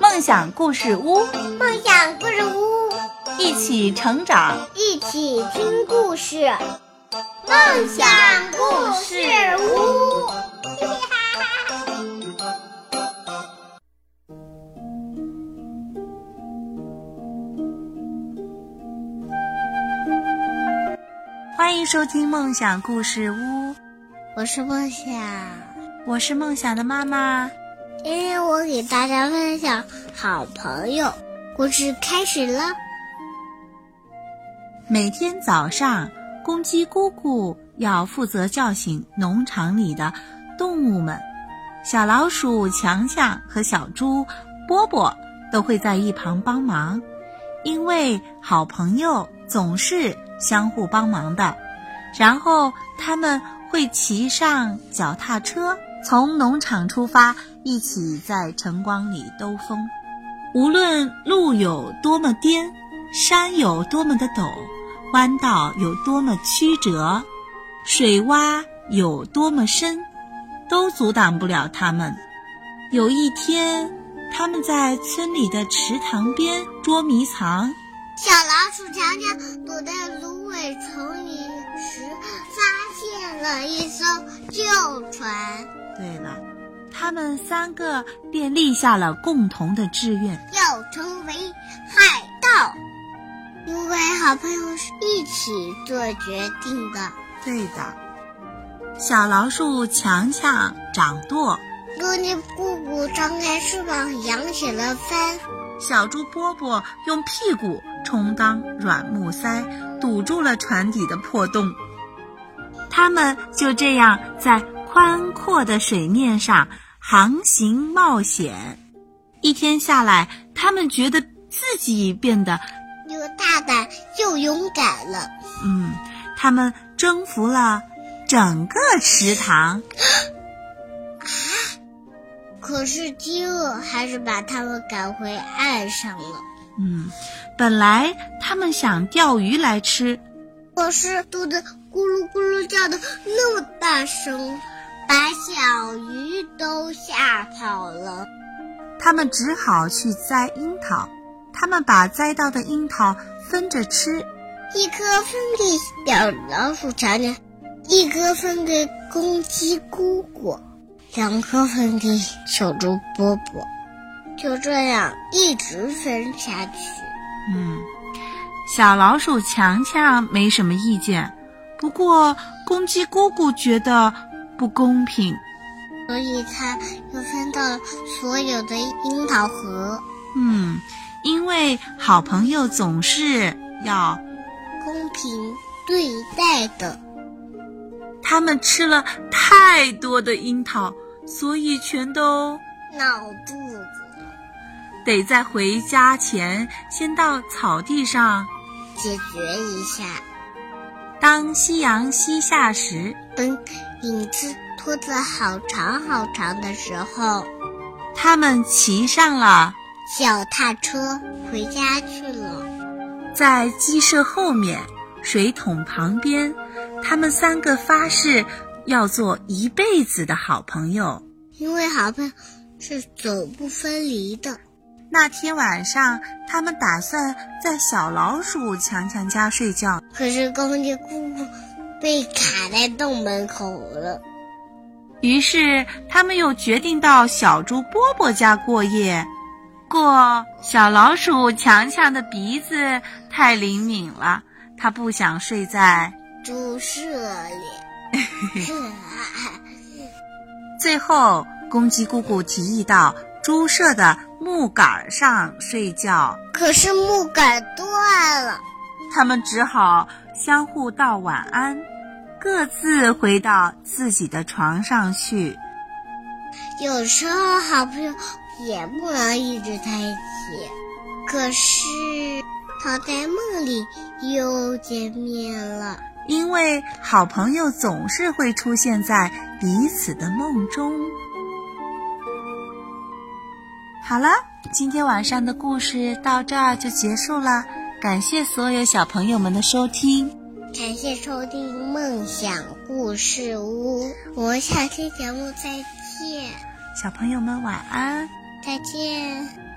[0.00, 1.26] 梦想故事屋，
[1.58, 2.92] 梦想故事屋，
[3.38, 6.50] 一起成长，一起听故事。
[7.46, 8.06] 梦想
[8.52, 9.16] 故事
[9.58, 10.28] 屋，
[21.56, 23.74] 欢迎收听梦想故事屋。
[24.36, 25.06] 我是梦想，
[26.06, 27.50] 我是梦想的妈妈。
[28.08, 29.84] 今天我给大家分享
[30.16, 31.12] 好朋友
[31.54, 32.62] 故事开始了。
[34.88, 36.10] 每天早上，
[36.42, 40.10] 公鸡姑姑要负责叫醒农场里的
[40.56, 41.20] 动物们，
[41.84, 44.24] 小老鼠强强和小猪
[44.66, 45.14] 波波
[45.52, 47.02] 都会在一旁帮忙，
[47.62, 51.54] 因为好朋友总是相互帮忙的。
[52.18, 53.38] 然后他们
[53.68, 55.76] 会骑上脚踏车。
[56.04, 57.34] 从农场出发，
[57.64, 59.88] 一起在晨光里兜风。
[60.54, 62.72] 无论路有多么颠，
[63.12, 64.50] 山有多么的陡，
[65.12, 67.22] 弯道有多么曲折，
[67.84, 69.98] 水洼有多么深，
[70.70, 72.16] 都阻挡不了他们。
[72.90, 73.92] 有一天，
[74.32, 77.74] 他们在村里的池塘边捉迷藏。
[78.16, 81.36] 小老鼠强强躲在芦苇丛里
[81.78, 82.02] 时，
[82.56, 84.04] 发现了一艘
[84.50, 85.30] 旧船。
[85.96, 86.36] 对了，
[86.92, 91.32] 他们三个便立下了共同的志愿，要成为
[91.88, 92.72] 海盗。
[93.66, 97.12] 因为好朋友是一起做决定的。
[97.44, 101.58] 对的，小老鼠强强掌舵，
[102.00, 105.38] 公鸡姑姑张开翅膀扬起了帆，
[105.78, 109.62] 小猪波波用屁股充当软木塞，
[110.00, 111.70] 堵住了船底的破洞。
[112.90, 114.62] 他们就这样在。
[114.90, 116.66] 宽阔的水面上
[116.98, 118.78] 航行冒险，
[119.42, 122.58] 一天下来，他们觉得自己变得
[123.06, 123.86] 又大胆
[124.18, 125.28] 又勇敢了。
[125.62, 125.92] 嗯，
[126.38, 127.82] 他们征服了
[128.26, 129.82] 整个池塘。
[131.20, 131.28] 啊！
[132.60, 136.40] 可是饥饿还是把他们赶回岸上了。
[136.80, 137.12] 嗯，
[137.58, 140.18] 本来他们想钓鱼来吃，
[140.78, 144.60] 可是肚子咕噜咕噜叫的那么大声。
[145.08, 148.24] 把小鱼都吓跑了，
[149.00, 151.08] 他们只好去摘樱桃。
[151.52, 153.16] 他们把摘到的樱桃
[153.48, 154.24] 分着吃，
[154.76, 157.36] 一颗分给小老鼠强强，
[157.88, 160.60] 一颗分给公鸡姑姑，
[161.16, 162.16] 两颗分给
[162.46, 163.64] 小猪波波。
[164.36, 166.78] 就这样一直分下去。
[167.52, 167.78] 嗯，
[168.76, 171.32] 小老鼠强强没什么意见，
[171.78, 172.36] 不过
[172.66, 174.12] 公鸡姑姑觉得。
[174.58, 175.36] 不公平，
[176.08, 176.76] 所以它
[177.14, 177.78] 又分到了
[178.20, 180.02] 所有的樱桃核。
[180.34, 180.80] 嗯，
[181.22, 184.18] 因为好朋友总是要
[184.84, 185.54] 公平
[185.86, 186.98] 对待的。
[188.20, 190.92] 他们吃了太多的樱桃，
[191.24, 192.58] 所以全都
[192.98, 193.86] 闹肚子，
[195.04, 198.44] 得在回家前先到草地上
[199.02, 200.04] 解决一下。
[201.20, 203.58] 当夕阳西下时，等
[204.02, 207.44] 影子拖得好长好长的时候，
[208.14, 209.74] 他们骑上了
[210.18, 211.20] 脚踏车
[211.50, 212.64] 回家去了。
[213.34, 214.80] 在鸡舍后面
[215.22, 216.54] 水桶旁边，
[217.02, 218.44] 他们三个发誓
[218.86, 221.22] 要做一辈子的好朋友，
[221.58, 222.32] 因为好朋友
[222.78, 224.58] 是走不分离的。
[225.10, 230.02] 那天晚上，他们打算在小老鼠强强家睡觉。
[230.12, 231.46] 可是公鸡姑姑
[232.00, 234.20] 被卡在洞门口了。
[235.22, 239.26] 于是他们又决定到小猪波波家过夜。
[239.88, 244.42] 过小老鼠强强的鼻子太灵敏了，
[244.76, 246.12] 他不想睡在
[246.44, 248.12] 猪舍里。
[250.78, 253.14] 最后，公鸡姑姑提议到。
[253.40, 258.60] 猪舍的木杆上睡觉，可是木杆断了，
[259.12, 261.78] 他们只好相互道晚安，
[262.40, 265.56] 各自回到自己的床上去。
[266.82, 268.14] 有时候好朋友
[268.60, 270.18] 也不能一直在一起，
[271.26, 271.82] 可是
[272.82, 273.84] 他在梦里
[274.32, 275.98] 又见面了，
[276.28, 279.30] 因为好朋友总是会出现在
[279.60, 280.92] 彼此的梦中。
[284.08, 284.28] 好了，
[284.72, 287.62] 今天晚上的故事到这儿就结束了。
[288.00, 290.30] 感谢所有小朋友们的收听，
[290.74, 294.10] 感谢收听梦想故事屋。
[294.34, 296.50] 我们下期节目再见，
[297.02, 298.26] 小朋友们晚安，
[298.64, 299.67] 再见。